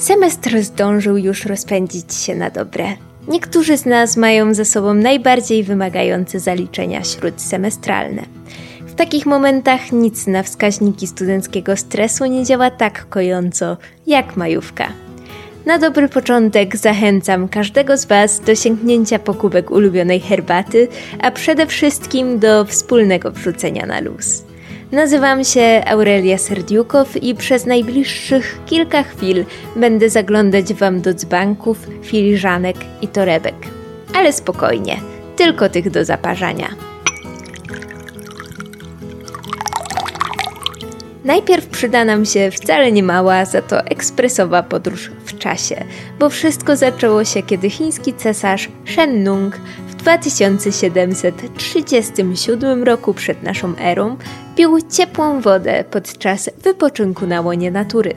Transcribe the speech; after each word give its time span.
Semestr 0.00 0.62
zdążył 0.62 1.16
już 1.16 1.44
rozpędzić 1.44 2.14
się 2.14 2.34
na 2.34 2.50
dobre. 2.50 2.84
Niektórzy 3.28 3.76
z 3.76 3.86
nas 3.86 4.16
mają 4.16 4.54
ze 4.54 4.64
sobą 4.64 4.94
najbardziej 4.94 5.64
wymagające 5.64 6.40
zaliczenia 6.40 7.04
śródsemestralne. 7.04 8.22
W 8.86 8.94
takich 8.94 9.26
momentach 9.26 9.92
nic 9.92 10.26
na 10.26 10.42
wskaźniki 10.42 11.06
studenckiego 11.06 11.76
stresu 11.76 12.26
nie 12.26 12.44
działa 12.44 12.70
tak 12.70 13.08
kojąco 13.08 13.76
jak 14.06 14.36
majówka. 14.36 14.88
Na 15.66 15.78
dobry 15.78 16.08
początek 16.08 16.76
zachęcam 16.76 17.48
każdego 17.48 17.96
z 17.96 18.04
Was 18.04 18.40
do 18.40 18.54
sięgnięcia 18.54 19.18
po 19.18 19.34
kubek 19.34 19.70
ulubionej 19.70 20.20
herbaty, 20.20 20.88
a 21.22 21.30
przede 21.30 21.66
wszystkim 21.66 22.38
do 22.38 22.64
wspólnego 22.64 23.30
wrzucenia 23.30 23.86
na 23.86 24.00
luz. 24.00 24.49
Nazywam 24.92 25.44
się 25.44 25.82
Aurelia 25.86 26.38
Serdiukow 26.38 27.22
i 27.22 27.34
przez 27.34 27.66
najbliższych 27.66 28.60
kilka 28.66 29.02
chwil 29.02 29.44
będę 29.76 30.10
zaglądać 30.10 30.74
Wam 30.74 31.00
do 31.00 31.14
dzbanków, 31.14 31.86
filiżanek 32.02 32.76
i 33.02 33.08
torebek. 33.08 33.54
Ale 34.14 34.32
spokojnie, 34.32 34.96
tylko 35.36 35.68
tych 35.68 35.90
do 35.90 36.04
zaparzania. 36.04 36.89
Najpierw 41.24 41.66
przyda 41.66 42.04
nam 42.04 42.24
się 42.24 42.50
wcale 42.50 42.92
nie 42.92 43.02
mała, 43.02 43.44
za 43.44 43.62
to 43.62 43.84
ekspresowa 43.84 44.62
podróż 44.62 45.10
w 45.24 45.38
czasie, 45.38 45.84
bo 46.18 46.30
wszystko 46.30 46.76
zaczęło 46.76 47.24
się, 47.24 47.42
kiedy 47.42 47.70
chiński 47.70 48.14
cesarz 48.14 48.68
Shen 48.84 49.24
Nung 49.24 49.56
w 49.88 49.94
2737 49.94 52.84
roku 52.84 53.14
przed 53.14 53.42
naszą 53.42 53.76
erą 53.78 54.16
pił 54.56 54.78
ciepłą 54.90 55.40
wodę 55.40 55.84
podczas 55.90 56.50
wypoczynku 56.62 57.26
na 57.26 57.40
łonie 57.40 57.70
natury. 57.70 58.14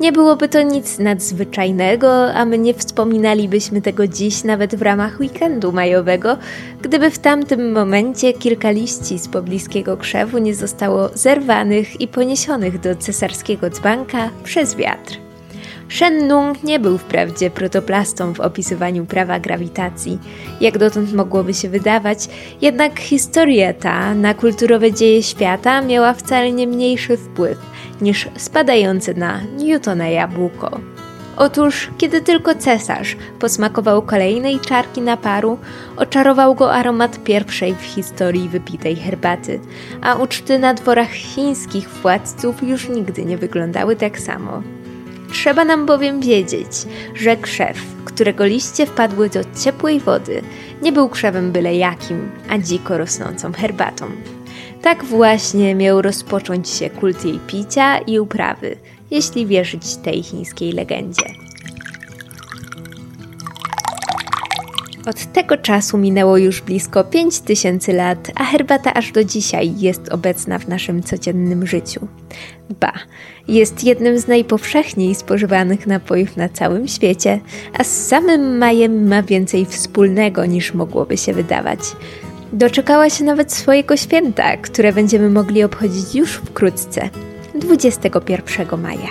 Nie 0.00 0.12
byłoby 0.12 0.48
to 0.48 0.62
nic 0.62 0.98
nadzwyczajnego, 0.98 2.34
a 2.34 2.44
my 2.44 2.58
nie 2.58 2.74
wspominalibyśmy 2.74 3.82
tego 3.82 4.06
dziś 4.06 4.44
nawet 4.44 4.74
w 4.74 4.82
ramach 4.82 5.20
weekendu 5.20 5.72
majowego, 5.72 6.36
gdyby 6.82 7.10
w 7.10 7.18
tamtym 7.18 7.72
momencie 7.72 8.32
kilka 8.32 8.70
liści 8.70 9.18
z 9.18 9.28
pobliskiego 9.28 9.96
krzewu 9.96 10.38
nie 10.38 10.54
zostało 10.54 11.08
zerwanych 11.14 12.00
i 12.00 12.08
poniesionych 12.08 12.80
do 12.80 12.96
cesarskiego 12.96 13.70
dzbanka 13.70 14.30
przez 14.44 14.74
wiatr. 14.74 15.18
Shen 15.88 16.28
Nung 16.28 16.62
nie 16.64 16.80
był 16.80 16.98
wprawdzie 16.98 17.50
protoplastą 17.50 18.34
w 18.34 18.40
opisywaniu 18.40 19.06
prawa 19.06 19.40
grawitacji, 19.40 20.18
jak 20.60 20.78
dotąd 20.78 21.12
mogłoby 21.12 21.54
się 21.54 21.68
wydawać, 21.68 22.28
jednak 22.60 23.00
historia 23.00 23.74
ta 23.74 24.14
na 24.14 24.34
kulturowe 24.34 24.92
dzieje 24.92 25.22
świata 25.22 25.82
miała 25.82 26.14
wcale 26.14 26.52
nie 26.52 26.66
mniejszy 26.66 27.16
wpływ 27.16 27.71
niż 28.02 28.28
spadające 28.36 29.14
na 29.14 29.40
Newtona 29.58 30.08
jabłko. 30.08 30.80
Otóż, 31.36 31.90
kiedy 31.98 32.20
tylko 32.20 32.54
cesarz 32.54 33.16
posmakował 33.38 34.02
kolejnej 34.02 34.60
czarki 34.60 35.00
naparu, 35.00 35.58
oczarował 35.96 36.54
go 36.54 36.74
aromat 36.74 37.24
pierwszej 37.24 37.74
w 37.74 37.82
historii 37.82 38.48
wypitej 38.48 38.96
herbaty, 38.96 39.60
a 40.02 40.14
uczty 40.14 40.58
na 40.58 40.74
dworach 40.74 41.10
chińskich 41.10 41.88
władców 41.88 42.62
już 42.62 42.88
nigdy 42.88 43.24
nie 43.24 43.38
wyglądały 43.38 43.96
tak 43.96 44.18
samo. 44.18 44.62
Trzeba 45.32 45.64
nam 45.64 45.86
bowiem 45.86 46.20
wiedzieć, 46.20 46.72
że 47.14 47.36
krzew, 47.36 47.78
którego 48.04 48.44
liście 48.44 48.86
wpadły 48.86 49.28
do 49.28 49.40
ciepłej 49.64 50.00
wody, 50.00 50.42
nie 50.82 50.92
był 50.92 51.08
krzewem 51.08 51.52
byle 51.52 51.76
jakim, 51.76 52.30
a 52.48 52.58
dziko 52.58 52.98
rosnącą 52.98 53.52
herbatą. 53.52 54.06
Tak 54.82 55.04
właśnie 55.04 55.74
miał 55.74 56.02
rozpocząć 56.02 56.68
się 56.68 56.90
kult 56.90 57.24
jej 57.24 57.38
picia 57.46 57.98
i 57.98 58.18
uprawy, 58.18 58.76
jeśli 59.10 59.46
wierzyć 59.46 59.96
tej 59.96 60.22
chińskiej 60.22 60.72
legendzie. 60.72 61.26
Od 65.06 65.32
tego 65.32 65.56
czasu 65.56 65.98
minęło 65.98 66.36
już 66.36 66.60
blisko 66.60 67.04
5000 67.04 67.92
lat, 67.92 68.32
a 68.34 68.44
herbata 68.44 68.94
aż 68.94 69.12
do 69.12 69.24
dzisiaj 69.24 69.74
jest 69.78 70.08
obecna 70.08 70.58
w 70.58 70.68
naszym 70.68 71.02
codziennym 71.02 71.66
życiu. 71.66 72.08
Ba, 72.80 72.92
jest 73.48 73.84
jednym 73.84 74.18
z 74.18 74.28
najpowszechniej 74.28 75.14
spożywanych 75.14 75.86
napojów 75.86 76.36
na 76.36 76.48
całym 76.48 76.88
świecie, 76.88 77.40
a 77.78 77.84
z 77.84 78.06
samym 78.06 78.58
majem 78.58 79.08
ma 79.08 79.22
więcej 79.22 79.66
wspólnego 79.66 80.46
niż 80.46 80.74
mogłoby 80.74 81.16
się 81.16 81.32
wydawać. 81.32 81.80
Doczekała 82.52 83.10
się 83.10 83.24
nawet 83.24 83.52
swojego 83.52 83.96
święta, 83.96 84.56
które 84.56 84.92
będziemy 84.92 85.30
mogli 85.30 85.64
obchodzić 85.64 86.14
już 86.14 86.32
wkrótce 86.32 87.08
21 87.54 88.80
maja. 88.80 89.08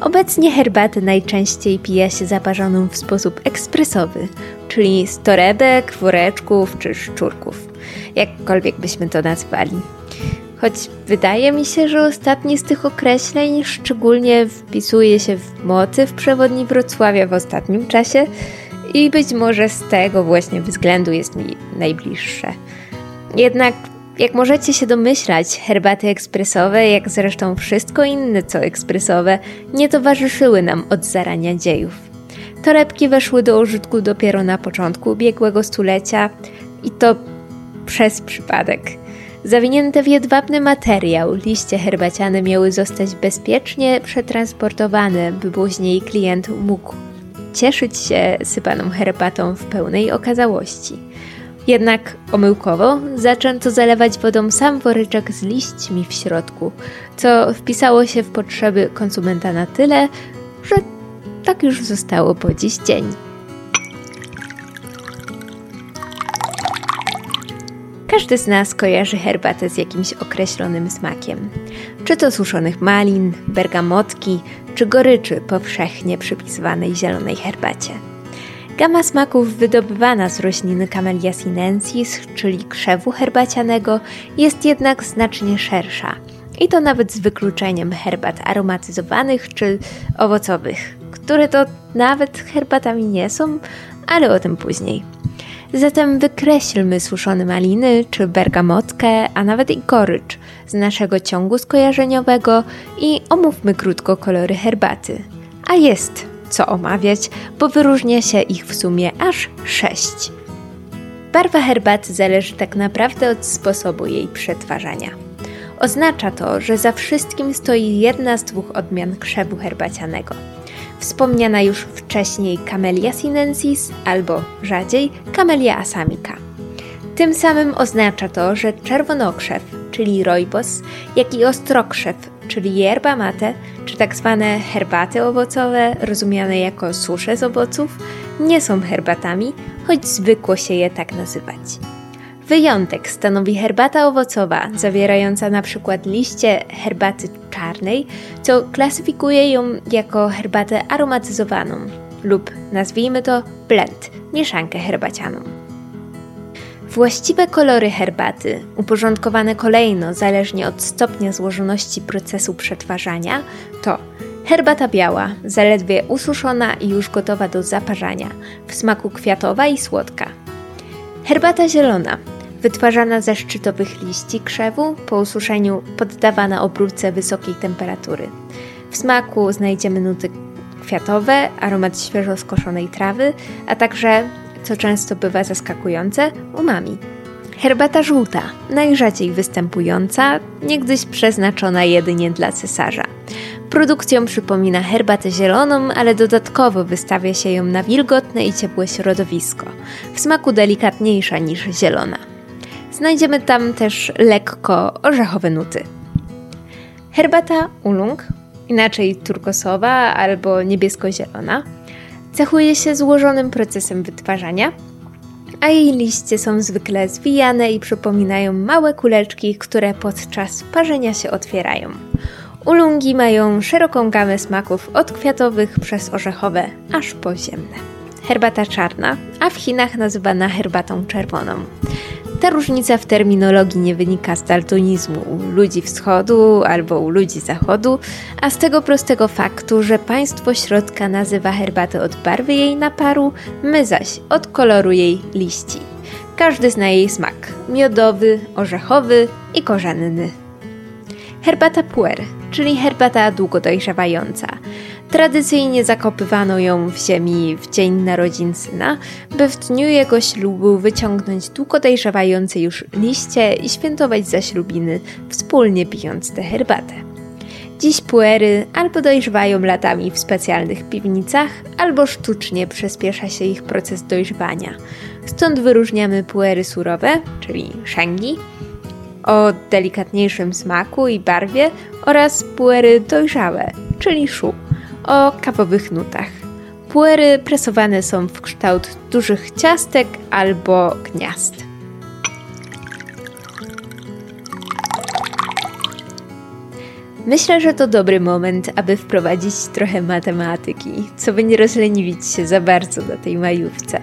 Obecnie 0.00 0.52
herbatę 0.52 1.00
najczęściej 1.00 1.78
pije 1.78 2.10
się 2.10 2.26
zaparzoną 2.26 2.88
w 2.88 2.96
sposób 2.96 3.40
ekspresowy, 3.44 4.28
czyli 4.68 5.06
z 5.06 5.18
torebek, 5.18 5.92
woreczków 5.92 6.78
czy 6.78 6.94
szczurków, 6.94 7.68
jakkolwiek 8.16 8.80
byśmy 8.80 9.08
to 9.08 9.22
nazwali. 9.22 9.80
Choć 10.60 10.72
wydaje 11.06 11.52
mi 11.52 11.64
się, 11.64 11.88
że 11.88 12.06
ostatni 12.06 12.58
z 12.58 12.62
tych 12.62 12.84
określeń 12.84 13.64
szczególnie 13.64 14.46
wpisuje 14.46 15.20
się 15.20 15.36
w 15.36 15.64
motyw 15.64 16.12
przewodni 16.12 16.66
Wrocławia 16.66 17.26
w 17.26 17.32
ostatnim 17.32 17.86
czasie 17.86 18.26
i 18.94 19.10
być 19.10 19.32
może 19.32 19.68
z 19.68 19.82
tego 19.90 20.24
właśnie 20.24 20.60
względu 20.60 21.12
jest 21.12 21.36
mi 21.36 21.56
najbliższe. 21.78 22.52
Jednak 23.36 23.74
jak 24.18 24.34
możecie 24.34 24.72
się 24.72 24.86
domyślać, 24.86 25.60
herbaty 25.60 26.08
ekspresowe, 26.08 26.88
jak 26.88 27.08
zresztą 27.08 27.56
wszystko 27.56 28.04
inne 28.04 28.42
co 28.42 28.58
ekspresowe, 28.58 29.38
nie 29.74 29.88
towarzyszyły 29.88 30.62
nam 30.62 30.84
od 30.90 31.04
zarania 31.04 31.54
dziejów. 31.54 31.94
Torebki 32.64 33.08
weszły 33.08 33.42
do 33.42 33.60
użytku 33.60 34.00
dopiero 34.00 34.42
na 34.44 34.58
początku 34.58 35.10
ubiegłego 35.10 35.62
stulecia 35.62 36.30
i 36.84 36.90
to 36.90 37.16
przez 37.86 38.20
przypadek. 38.20 38.80
Zawinięte 39.44 40.02
w 40.02 40.06
jedwabny 40.06 40.60
materiał, 40.60 41.34
liście 41.34 41.78
herbaciane 41.78 42.42
miały 42.42 42.72
zostać 42.72 43.14
bezpiecznie 43.14 44.00
przetransportowane, 44.04 45.32
by 45.32 45.50
później 45.50 46.02
klient 46.02 46.48
mógł 46.48 46.94
cieszyć 47.54 47.96
się 47.96 48.38
sypaną 48.44 48.90
herbatą 48.90 49.54
w 49.54 49.64
pełnej 49.64 50.12
okazałości. 50.12 50.98
Jednak 51.66 52.16
omyłkowo 52.32 52.98
zaczęto 53.14 53.70
zalewać 53.70 54.18
wodą 54.18 54.50
sam 54.50 54.78
woreczek 54.78 55.32
z 55.32 55.42
liśćmi 55.42 56.06
w 56.08 56.12
środku, 56.12 56.72
co 57.16 57.54
wpisało 57.54 58.06
się 58.06 58.22
w 58.22 58.30
potrzeby 58.30 58.90
konsumenta 58.94 59.52
na 59.52 59.66
tyle, 59.66 60.08
że 60.62 60.76
tak 61.44 61.62
już 61.62 61.82
zostało 61.82 62.34
po 62.34 62.54
dziś 62.54 62.76
dzień. 62.76 63.04
Każdy 68.08 68.38
z 68.38 68.46
nas 68.46 68.74
kojarzy 68.74 69.16
herbatę 69.16 69.68
z 69.68 69.76
jakimś 69.76 70.12
określonym 70.12 70.90
smakiem. 70.90 71.48
Czy 72.04 72.16
to 72.16 72.30
suszonych 72.30 72.80
malin, 72.80 73.32
bergamotki, 73.48 74.40
czy 74.78 74.86
goryczy 74.86 75.40
powszechnie 75.40 76.18
przypisywanej 76.18 76.96
zielonej 76.96 77.36
herbacie. 77.36 77.90
Gama 78.76 79.02
smaków 79.02 79.56
wydobywana 79.56 80.28
z 80.28 80.40
rośliny 80.40 80.88
Camellia 80.88 81.32
sinensis, 81.32 82.20
czyli 82.34 82.64
krzewu 82.64 83.10
herbacianego, 83.10 84.00
jest 84.36 84.64
jednak 84.64 85.04
znacznie 85.04 85.58
szersza. 85.58 86.14
I 86.60 86.68
to 86.68 86.80
nawet 86.80 87.12
z 87.12 87.18
wykluczeniem 87.18 87.92
herbat 87.92 88.40
aromatyzowanych 88.44 89.54
czy 89.54 89.78
owocowych, 90.18 90.96
które 91.10 91.48
to 91.48 91.64
nawet 91.94 92.38
herbatami 92.38 93.04
nie 93.04 93.30
są, 93.30 93.58
ale 94.06 94.30
o 94.30 94.40
tym 94.40 94.56
później. 94.56 95.02
Zatem 95.74 96.18
wykreślmy 96.18 97.00
suszone 97.00 97.44
maliny 97.44 98.04
czy 98.10 98.26
bergamotkę, 98.26 99.28
a 99.34 99.44
nawet 99.44 99.70
i 99.70 99.82
gorycz 99.86 100.38
z 100.66 100.74
naszego 100.74 101.20
ciągu 101.20 101.58
skojarzeniowego 101.58 102.64
i 103.00 103.20
omówmy 103.30 103.74
krótko 103.74 104.16
kolory 104.16 104.54
herbaty. 104.54 105.22
A 105.70 105.74
jest 105.74 106.26
co 106.50 106.66
omawiać, 106.66 107.30
bo 107.58 107.68
wyróżnia 107.68 108.22
się 108.22 108.40
ich 108.40 108.66
w 108.66 108.74
sumie 108.74 109.12
aż 109.18 109.50
sześć. 109.64 110.32
Barwa 111.32 111.60
herbaty 111.60 112.12
zależy 112.12 112.54
tak 112.54 112.76
naprawdę 112.76 113.30
od 113.30 113.46
sposobu 113.46 114.06
jej 114.06 114.28
przetwarzania. 114.28 115.10
Oznacza 115.80 116.30
to, 116.30 116.60
że 116.60 116.78
za 116.78 116.92
wszystkim 116.92 117.54
stoi 117.54 117.98
jedna 117.98 118.36
z 118.36 118.44
dwóch 118.44 118.70
odmian 118.74 119.16
krzewu 119.16 119.56
herbacianego. 119.56 120.34
Wspomniana 120.98 121.62
już 121.62 121.80
wcześniej 121.80 122.58
Camellia 122.58 123.12
sinensis 123.12 123.92
albo 124.04 124.42
rzadziej 124.62 125.12
Camellia 125.32 125.78
asamica. 125.78 126.32
Tym 127.16 127.34
samym 127.34 127.74
oznacza 127.74 128.28
to, 128.28 128.56
że 128.56 128.72
czerwonokrzew, 128.72 129.62
czyli 129.90 130.24
rojbos, 130.24 130.82
jak 131.16 131.34
i 131.34 131.44
ostrokrzew, 131.44 132.16
czyli 132.48 132.76
yerba 132.76 133.16
mate, 133.16 133.54
czy 133.86 133.96
tak 133.96 134.14
zwane 134.16 134.58
herbaty 134.58 135.24
owocowe, 135.24 135.96
rozumiane 136.00 136.58
jako 136.58 136.94
susze 136.94 137.36
z 137.36 137.42
owoców, 137.42 137.98
nie 138.40 138.60
są 138.60 138.80
herbatami, 138.80 139.52
choć 139.86 140.06
zwykło 140.06 140.56
się 140.56 140.74
je 140.74 140.90
tak 140.90 141.12
nazywać. 141.12 141.78
Wyjątek 142.46 143.08
stanowi 143.08 143.54
herbata 143.54 144.06
owocowa, 144.06 144.68
zawierająca 144.74 145.50
przykład 145.62 146.06
liście 146.06 146.64
herbaty 146.68 147.28
czarnej, 147.50 148.06
co 148.42 148.62
klasyfikuje 148.72 149.52
ją 149.52 149.64
jako 149.92 150.28
herbatę 150.28 150.82
aromatyzowaną 150.88 151.76
lub 152.24 152.50
nazwijmy 152.72 153.22
to 153.22 153.42
blend, 153.68 154.10
mieszankę 154.32 154.78
herbacianą. 154.78 155.40
Właściwe 156.88 157.46
kolory 157.46 157.90
herbaty, 157.90 158.60
uporządkowane 158.76 159.54
kolejno 159.54 160.14
zależnie 160.14 160.68
od 160.68 160.82
stopnia 160.82 161.32
złożoności 161.32 162.00
procesu 162.00 162.54
przetwarzania, 162.54 163.42
to 163.82 163.98
herbata 164.44 164.88
biała, 164.88 165.30
zaledwie 165.44 166.04
ususzona 166.08 166.74
i 166.74 166.88
już 166.88 167.10
gotowa 167.10 167.48
do 167.48 167.62
zaparzania, 167.62 168.28
w 168.66 168.74
smaku 168.74 169.10
kwiatowa 169.10 169.66
i 169.66 169.78
słodka. 169.78 170.26
Herbata 171.24 171.68
zielona, 171.68 172.18
wytwarzana 172.62 173.20
ze 173.20 173.36
szczytowych 173.36 174.02
liści 174.02 174.40
krzewu, 174.40 174.94
po 175.06 175.20
ususzeniu 175.20 175.82
poddawana 175.96 176.62
obróbce 176.62 177.12
wysokiej 177.12 177.54
temperatury. 177.54 178.28
W 178.90 178.96
smaku 178.96 179.52
znajdziemy 179.52 180.00
nuty 180.00 180.30
kwiatowe, 180.82 181.48
aromat 181.60 182.00
świeżo 182.00 182.36
skoszonej 182.36 182.88
trawy, 182.88 183.32
a 183.66 183.76
także 183.76 184.28
co 184.62 184.76
często 184.76 185.16
bywa 185.16 185.44
zaskakujące, 185.44 186.32
umami. 186.58 186.98
Herbata 187.58 188.02
żółta, 188.02 188.42
najrzadziej 188.70 189.30
występująca, 189.30 190.40
niegdyś 190.62 191.04
przeznaczona 191.04 191.84
jedynie 191.84 192.30
dla 192.30 192.52
cesarza. 192.52 193.04
Produkcją 193.70 194.24
przypomina 194.24 194.82
herbatę 194.82 195.30
zieloną, 195.30 195.88
ale 195.92 196.14
dodatkowo 196.14 196.84
wystawia 196.84 197.34
się 197.34 197.50
ją 197.50 197.64
na 197.64 197.82
wilgotne 197.82 198.44
i 198.44 198.52
ciepłe 198.52 198.88
środowisko, 198.88 199.66
w 200.14 200.20
smaku 200.20 200.52
delikatniejsza 200.52 201.38
niż 201.38 201.64
zielona. 201.64 202.37
Znajdziemy 202.92 203.40
tam 203.40 203.74
też 203.74 204.12
lekko 204.18 204.94
orzechowe 205.02 205.50
nuty. 205.50 205.84
Herbata 207.12 207.68
ulung, 207.82 208.26
inaczej 208.68 209.16
turkosowa 209.16 209.90
albo 210.14 210.62
niebiesko-zielona, 210.62 211.62
Cechuje 212.38 212.76
się 212.76 212.96
złożonym 212.96 213.50
procesem 213.50 214.02
wytwarzania, 214.02 214.72
a 215.60 215.68
jej 215.68 215.92
liście 215.92 216.38
są 216.38 216.62
zwykle 216.62 217.08
zwijane 217.08 217.72
i 217.72 217.80
przypominają 217.80 218.52
małe 218.52 218.94
kuleczki, 218.94 219.54
które 219.54 219.94
podczas 219.94 220.62
parzenia 220.72 221.14
się 221.14 221.30
otwierają. 221.30 221.90
Ulungi 222.64 223.14
mają 223.14 223.60
szeroką 223.60 224.10
gamę 224.10 224.38
smaków 224.38 224.90
od 224.94 225.12
kwiatowych 225.12 225.80
przez 225.80 226.14
orzechowe 226.14 226.70
aż 226.92 227.14
po 227.14 227.36
ziemne. 227.36 227.76
Herbata 228.28 228.66
czarna, 228.66 229.16
a 229.40 229.50
w 229.50 229.56
Chinach 229.56 229.96
nazywana 229.96 230.48
herbatą 230.48 231.06
czerwoną. 231.06 231.54
Ta 232.40 232.50
różnica 232.50 232.96
w 232.96 233.06
terminologii 233.06 233.80
nie 233.80 233.94
wynika 233.94 234.36
z 234.36 234.42
daltonizmu 234.42 235.20
u 235.20 235.50
ludzi 235.50 235.82
wschodu 235.82 236.62
albo 236.64 237.00
u 237.00 237.10
ludzi 237.10 237.40
zachodu, 237.40 237.98
a 238.42 238.50
z 238.50 238.58
tego 238.58 238.82
prostego 238.82 239.28
faktu, 239.28 239.82
że 239.82 239.98
państwo 239.98 240.54
środka 240.54 241.08
nazywa 241.08 241.52
herbatę 241.52 242.02
od 242.02 242.16
barwy 242.16 242.54
jej 242.54 242.76
naparu, 242.76 243.32
my 243.62 243.86
zaś 243.86 244.20
od 244.28 244.46
koloru 244.46 244.92
jej 244.92 245.20
liści. 245.34 245.78
Każdy 246.36 246.70
zna 246.70 246.88
jej 246.88 247.08
smak: 247.08 247.34
miodowy, 247.68 248.40
orzechowy 248.56 249.28
i 249.54 249.62
korzenny. 249.62 250.30
Herbata 251.42 251.82
puer, 251.82 252.20
czyli 252.50 252.76
herbata 252.76 253.30
długo 253.30 253.60
dojrzewająca. 253.60 254.46
Tradycyjnie 255.10 255.84
zakopywano 255.84 256.58
ją 256.58 256.88
w 256.88 257.06
ziemi 257.06 257.56
w 257.56 257.70
dzień 257.70 257.92
narodzin 257.92 258.54
syna, 258.54 258.98
by 259.38 259.48
w 259.48 259.56
dniu 259.56 259.88
jego 259.88 260.20
ślubu 260.20 260.78
wyciągnąć 260.78 261.48
długo 261.48 261.80
dojrzewające 261.80 262.60
już 262.60 262.84
liście 262.92 263.52
i 263.52 263.68
świętować 263.68 264.28
zaślubiny, 264.28 265.00
wspólnie 265.28 265.86
pijąc 265.86 266.32
tę 266.32 266.42
herbatę. 266.42 266.94
Dziś 267.78 268.00
puery 268.00 268.66
albo 268.74 269.02
dojrzewają 269.02 269.60
latami 269.60 270.10
w 270.10 270.18
specjalnych 270.18 270.88
piwnicach, 270.88 271.50
albo 271.76 272.06
sztucznie 272.06 272.66
przyspiesza 272.66 273.28
się 273.28 273.44
ich 273.44 273.62
proces 273.62 274.02
dojrzewania. 274.02 274.74
Stąd 275.26 275.60
wyróżniamy 275.60 276.24
puery 276.24 276.64
surowe, 276.64 277.20
czyli 277.40 277.72
shangi, 277.84 278.36
o 279.28 279.52
delikatniejszym 279.70 280.54
smaku 280.54 281.08
i 281.08 281.20
barwie 281.20 281.70
oraz 282.06 282.44
puery 282.44 283.00
dojrzałe, 283.00 283.70
czyli 283.98 284.28
shu 284.28 284.54
o 285.04 285.32
kawowych 285.40 285.92
nutach. 285.92 286.28
Puery 286.88 287.38
presowane 287.38 288.02
są 288.02 288.26
w 288.26 288.40
kształt 288.40 288.96
dużych 289.10 289.50
ciastek 289.50 290.08
albo 290.30 290.94
gniazd. 291.12 291.54
Myślę, 297.26 297.60
że 297.60 297.74
to 297.74 297.86
dobry 297.86 298.20
moment, 298.20 298.70
aby 298.76 298.96
wprowadzić 298.96 299.54
trochę 299.54 300.02
matematyki, 300.02 300.90
co 301.16 301.32
by 301.32 301.44
nie 301.44 301.56
rozleniwić 301.56 302.26
się 302.26 302.46
za 302.46 302.60
bardzo 302.60 303.02
na 303.02 303.16
tej 303.16 303.38
majówce. 303.38 304.00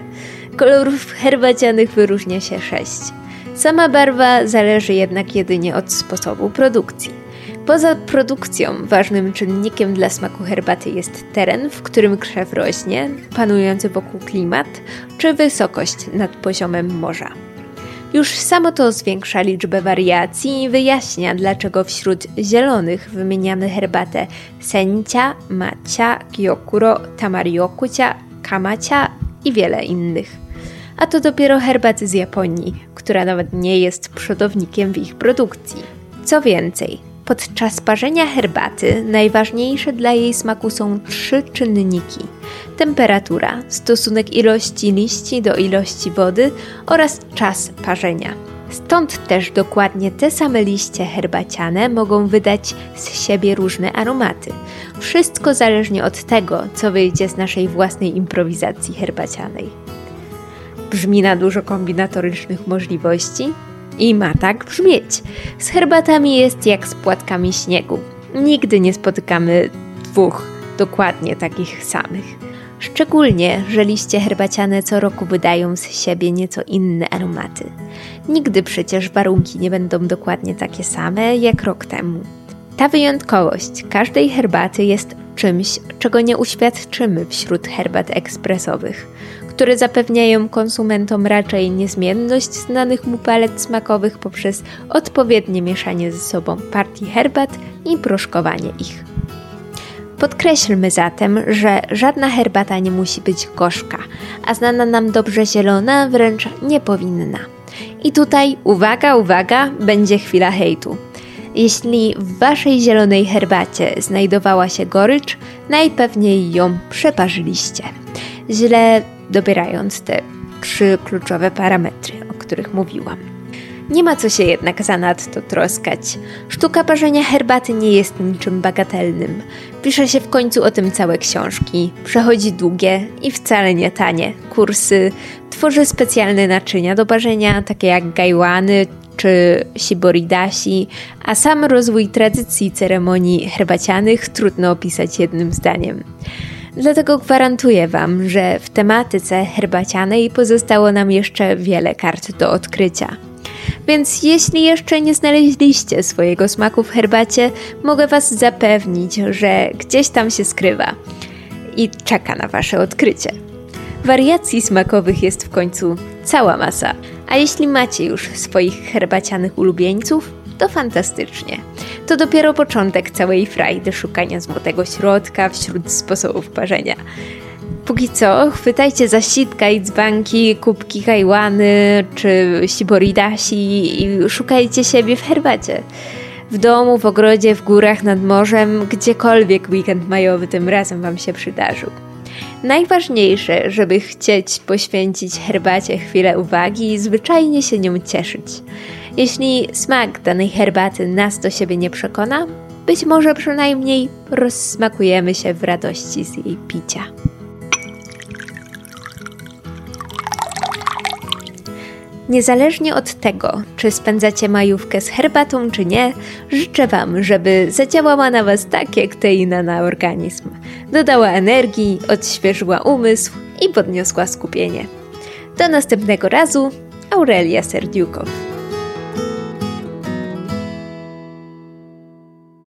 Kolorów 0.56 1.12
herbacianych 1.12 1.90
wyróżnia 1.90 2.40
się 2.40 2.60
sześć. 2.60 3.00
Sama 3.56 3.88
barwa 3.88 4.46
zależy 4.46 4.92
jednak 4.92 5.34
jedynie 5.34 5.76
od 5.76 5.92
sposobu 5.92 6.50
produkcji. 6.50 7.12
Poza 7.66 7.94
produkcją, 7.94 8.86
ważnym 8.86 9.32
czynnikiem 9.32 9.94
dla 9.94 10.10
smaku 10.10 10.44
herbaty 10.44 10.90
jest 10.90 11.24
teren, 11.32 11.70
w 11.70 11.82
którym 11.82 12.18
krzew 12.18 12.52
rośnie, 12.52 13.10
panujący 13.36 13.88
wokół 13.88 14.20
klimat, 14.20 14.66
czy 15.18 15.34
wysokość 15.34 15.96
nad 16.12 16.30
poziomem 16.30 16.98
morza. 16.98 17.32
Już 18.12 18.28
samo 18.30 18.72
to 18.72 18.92
zwiększa 18.92 19.42
liczbę 19.42 19.82
wariacji 19.82 20.62
i 20.62 20.68
wyjaśnia, 20.68 21.34
dlaczego 21.34 21.84
wśród 21.84 22.26
zielonych 22.38 23.10
wymieniamy 23.10 23.68
herbatę 23.68 24.26
sencia, 24.60 25.34
macia, 25.50 26.18
gyokuro, 26.36 27.00
tamariokucia, 27.16 28.14
kamacia 28.42 29.10
i 29.44 29.52
wiele 29.52 29.84
innych. 29.84 30.45
A 30.96 31.06
to 31.06 31.20
dopiero 31.20 31.60
herbaty 31.60 32.06
z 32.06 32.12
Japonii, 32.12 32.74
która 32.94 33.24
nawet 33.24 33.52
nie 33.52 33.80
jest 33.80 34.08
przodownikiem 34.08 34.92
w 34.92 34.98
ich 34.98 35.14
produkcji. 35.14 35.82
Co 36.24 36.40
więcej, 36.40 37.00
Podczas 37.26 37.80
parzenia 37.80 38.26
herbaty 38.26 39.04
najważniejsze 39.04 39.92
dla 39.92 40.12
jej 40.12 40.34
smaku 40.34 40.70
są 40.70 41.00
trzy 41.08 41.42
czynniki: 41.52 42.20
temperatura, 42.76 43.62
stosunek 43.68 44.34
ilości 44.36 44.92
liści 44.92 45.42
do 45.42 45.56
ilości 45.56 46.10
wody 46.10 46.50
oraz 46.86 47.20
czas 47.34 47.70
parzenia. 47.84 48.34
Stąd 48.70 49.26
też 49.28 49.50
dokładnie 49.50 50.10
te 50.10 50.30
same 50.30 50.64
liście 50.64 51.04
herbaciane 51.04 51.88
mogą 51.88 52.26
wydać 52.26 52.74
z 52.96 53.26
siebie 53.26 53.54
różne 53.54 53.92
aromaty. 53.92 54.50
Wszystko 54.98 55.54
zależnie 55.54 56.04
od 56.04 56.24
tego, 56.24 56.62
co 56.74 56.92
wyjdzie 56.92 57.28
z 57.28 57.36
naszej 57.36 57.68
własnej 57.68 58.16
improwizacji 58.16 58.94
herbacianej. 58.94 59.85
Brzmi 60.96 61.22
na 61.22 61.36
dużo 61.36 61.62
kombinatorycznych 61.62 62.66
możliwości? 62.66 63.52
I 63.98 64.14
ma 64.14 64.34
tak 64.34 64.64
brzmieć. 64.64 65.22
Z 65.58 65.68
herbatami 65.68 66.36
jest 66.36 66.66
jak 66.66 66.88
z 66.88 66.94
płatkami 66.94 67.52
śniegu. 67.52 67.98
Nigdy 68.34 68.80
nie 68.80 68.94
spotykamy 68.94 69.70
dwóch 70.04 70.42
dokładnie 70.78 71.36
takich 71.36 71.84
samych. 71.84 72.24
Szczególnie, 72.78 73.64
że 73.70 73.84
liście 73.84 74.20
herbaciane 74.20 74.82
co 74.82 75.00
roku 75.00 75.26
wydają 75.26 75.76
z 75.76 75.86
siebie 75.86 76.32
nieco 76.32 76.62
inne 76.66 77.08
aromaty. 77.10 77.64
Nigdy 78.28 78.62
przecież 78.62 79.10
warunki 79.10 79.58
nie 79.58 79.70
będą 79.70 80.06
dokładnie 80.06 80.54
takie 80.54 80.84
same 80.84 81.36
jak 81.36 81.62
rok 81.62 81.86
temu. 81.86 82.20
Ta 82.76 82.88
wyjątkowość 82.88 83.84
każdej 83.90 84.28
herbaty 84.28 84.84
jest 84.84 85.16
czymś, 85.34 85.78
czego 85.98 86.20
nie 86.20 86.36
uświadczymy 86.36 87.26
wśród 87.26 87.68
herbat 87.68 88.10
ekspresowych 88.10 89.06
które 89.56 89.78
zapewniają 89.78 90.48
konsumentom 90.48 91.26
raczej 91.26 91.70
niezmienność 91.70 92.52
znanych 92.52 93.06
mu 93.06 93.18
palet 93.18 93.60
smakowych 93.60 94.18
poprzez 94.18 94.62
odpowiednie 94.88 95.62
mieszanie 95.62 96.12
ze 96.12 96.18
sobą 96.18 96.56
partii 96.72 97.06
herbat 97.06 97.58
i 97.84 97.98
proszkowanie 97.98 98.72
ich. 98.78 99.04
Podkreślmy 100.18 100.90
zatem, 100.90 101.40
że 101.46 101.80
żadna 101.90 102.28
herbata 102.28 102.78
nie 102.78 102.90
musi 102.90 103.20
być 103.20 103.48
gorzka, 103.56 103.98
a 104.46 104.54
znana 104.54 104.86
nam 104.86 105.10
dobrze 105.10 105.46
zielona 105.46 106.08
wręcz 106.08 106.48
nie 106.62 106.80
powinna. 106.80 107.38
I 108.04 108.12
tutaj, 108.12 108.56
uwaga, 108.64 109.16
uwaga, 109.16 109.70
będzie 109.80 110.18
chwila 110.18 110.50
hejtu. 110.50 110.96
Jeśli 111.54 112.14
w 112.18 112.38
waszej 112.38 112.80
zielonej 112.80 113.26
herbacie 113.26 113.94
znajdowała 113.98 114.68
się 114.68 114.86
gorycz, 114.86 115.38
najpewniej 115.68 116.52
ją 116.52 116.78
przeparzyliście. 116.90 117.84
Źle 118.50 119.02
dobierając 119.30 120.00
te 120.00 120.22
trzy 120.60 120.98
kluczowe 121.04 121.50
parametry, 121.50 122.14
o 122.30 122.34
których 122.34 122.74
mówiłam. 122.74 123.18
Nie 123.90 124.02
ma 124.02 124.16
co 124.16 124.28
się 124.28 124.44
jednak 124.44 124.82
zanadto 124.82 125.42
troskać. 125.42 126.18
Sztuka 126.48 126.84
parzenia 126.84 127.24
herbaty 127.24 127.72
nie 127.72 127.92
jest 127.92 128.20
niczym 128.20 128.60
bagatelnym. 128.60 129.42
Pisze 129.82 130.08
się 130.08 130.20
w 130.20 130.30
końcu 130.30 130.64
o 130.64 130.70
tym 130.70 130.90
całe 130.90 131.18
książki, 131.18 131.92
przechodzi 132.04 132.52
długie 132.52 133.06
i 133.22 133.30
wcale 133.30 133.74
nie 133.74 133.90
tanie 133.90 134.32
kursy, 134.50 135.12
tworzy 135.50 135.86
specjalne 135.86 136.46
naczynia 136.48 136.94
do 136.94 137.06
parzenia, 137.06 137.62
takie 137.62 137.86
jak 137.86 138.12
gajłany 138.12 138.86
czy 139.16 139.64
Shiboridasi, 139.78 140.86
a 141.24 141.34
sam 141.34 141.64
rozwój 141.64 142.08
tradycji 142.08 142.70
ceremonii 142.70 143.48
herbacianych 143.48 144.28
trudno 144.28 144.70
opisać 144.70 145.18
jednym 145.18 145.52
zdaniem. 145.52 146.04
Dlatego 146.76 147.18
gwarantuję 147.18 147.88
Wam, 147.88 148.28
że 148.28 148.58
w 148.58 148.70
tematyce 148.70 149.44
herbacianej 149.44 150.30
pozostało 150.30 150.92
nam 150.92 151.10
jeszcze 151.10 151.56
wiele 151.56 151.94
kart 151.94 152.32
do 152.32 152.50
odkrycia. 152.50 153.16
Więc 153.86 154.22
jeśli 154.22 154.62
jeszcze 154.62 155.00
nie 155.00 155.14
znaleźliście 155.14 156.02
swojego 156.02 156.48
smaku 156.48 156.82
w 156.82 156.90
herbacie, 156.90 157.50
mogę 157.84 158.06
Was 158.06 158.34
zapewnić, 158.34 159.20
że 159.30 159.70
gdzieś 159.78 160.08
tam 160.08 160.30
się 160.30 160.44
skrywa 160.44 160.94
i 161.76 161.90
czeka 162.04 162.34
na 162.34 162.48
Wasze 162.48 162.80
odkrycie. 162.80 163.32
Wariacji 164.04 164.62
smakowych 164.62 165.22
jest 165.22 165.44
w 165.44 165.50
końcu 165.50 165.96
cała 166.24 166.56
masa. 166.56 166.94
A 167.28 167.36
jeśli 167.36 167.68
macie 167.68 168.04
już 168.04 168.28
swoich 168.28 168.82
herbacianych 168.82 169.58
ulubieńców, 169.58 170.32
to 170.58 170.68
fantastycznie. 170.68 171.58
To 172.06 172.16
dopiero 172.16 172.54
początek 172.54 173.10
całej 173.10 173.46
frajdy 173.46 173.92
szukania 173.92 174.40
złotego 174.40 174.84
środka 174.84 175.48
wśród 175.48 175.92
sposobów 175.92 176.50
parzenia. 176.50 176.96
Póki 177.84 178.08
co, 178.08 178.50
chwytajcie 178.50 179.08
za 179.08 179.20
sitka 179.20 179.68
i 179.68 179.80
dzbanki, 179.80 180.56
kubki 180.56 181.02
kajłany 181.02 182.04
czy 182.14 182.60
siboridasi 182.66 184.02
i 184.02 184.28
szukajcie 184.28 184.84
siebie 184.84 185.16
w 185.16 185.22
herbacie. 185.22 185.82
W 186.50 186.58
domu, 186.58 186.98
w 186.98 187.06
ogrodzie, 187.06 187.54
w 187.54 187.62
górach, 187.62 188.02
nad 188.02 188.22
morzem, 188.22 188.86
gdziekolwiek 188.90 189.68
weekend 189.70 190.08
majowy 190.08 190.48
tym 190.48 190.68
razem 190.68 191.02
Wam 191.02 191.18
się 191.18 191.32
przydarzył. 191.32 191.90
Najważniejsze, 192.62 193.70
żeby 193.70 194.00
chcieć 194.00 194.58
poświęcić 194.58 195.38
herbacie 195.38 195.98
chwilę 195.98 196.38
uwagi 196.38 196.92
i 196.92 196.98
zwyczajnie 196.98 197.62
się 197.62 197.78
nią 197.78 197.98
cieszyć. 197.98 198.46
Jeśli 199.16 199.68
smak 199.72 200.20
danej 200.20 200.48
herbaty 200.48 201.08
nas 201.08 201.38
do 201.38 201.50
siebie 201.50 201.76
nie 201.76 201.90
przekona, 201.90 202.46
być 202.86 203.06
może 203.06 203.34
przynajmniej 203.34 204.08
rozsmakujemy 204.30 205.34
się 205.34 205.54
w 205.54 205.64
radości 205.64 206.24
z 206.24 206.46
jej 206.46 206.56
picia. 206.68 207.04
Niezależnie 212.28 212.94
od 212.94 213.14
tego, 213.14 213.62
czy 213.76 213.90
spędzacie 213.90 214.48
majówkę 214.48 215.00
z 215.00 215.08
herbatą, 215.08 215.70
czy 215.70 215.84
nie, 215.84 216.12
życzę 216.50 216.86
Wam, 216.86 217.22
żeby 217.22 217.66
zadziałała 217.70 218.30
na 218.30 218.44
Was 218.44 218.66
tak 218.66 218.96
jak 218.96 219.14
teina 219.14 219.62
na 219.62 219.80
organizm. 219.80 220.50
Dodała 220.92 221.28
energii, 221.28 221.98
odświeżyła 222.08 222.80
umysł 222.80 223.32
i 223.62 223.68
podniosła 223.68 224.26
skupienie. 224.26 224.86
Do 225.58 225.68
następnego 225.68 226.28
razu, 226.28 226.70
Aurelia 227.10 227.62
Serdiukow. 227.62 228.45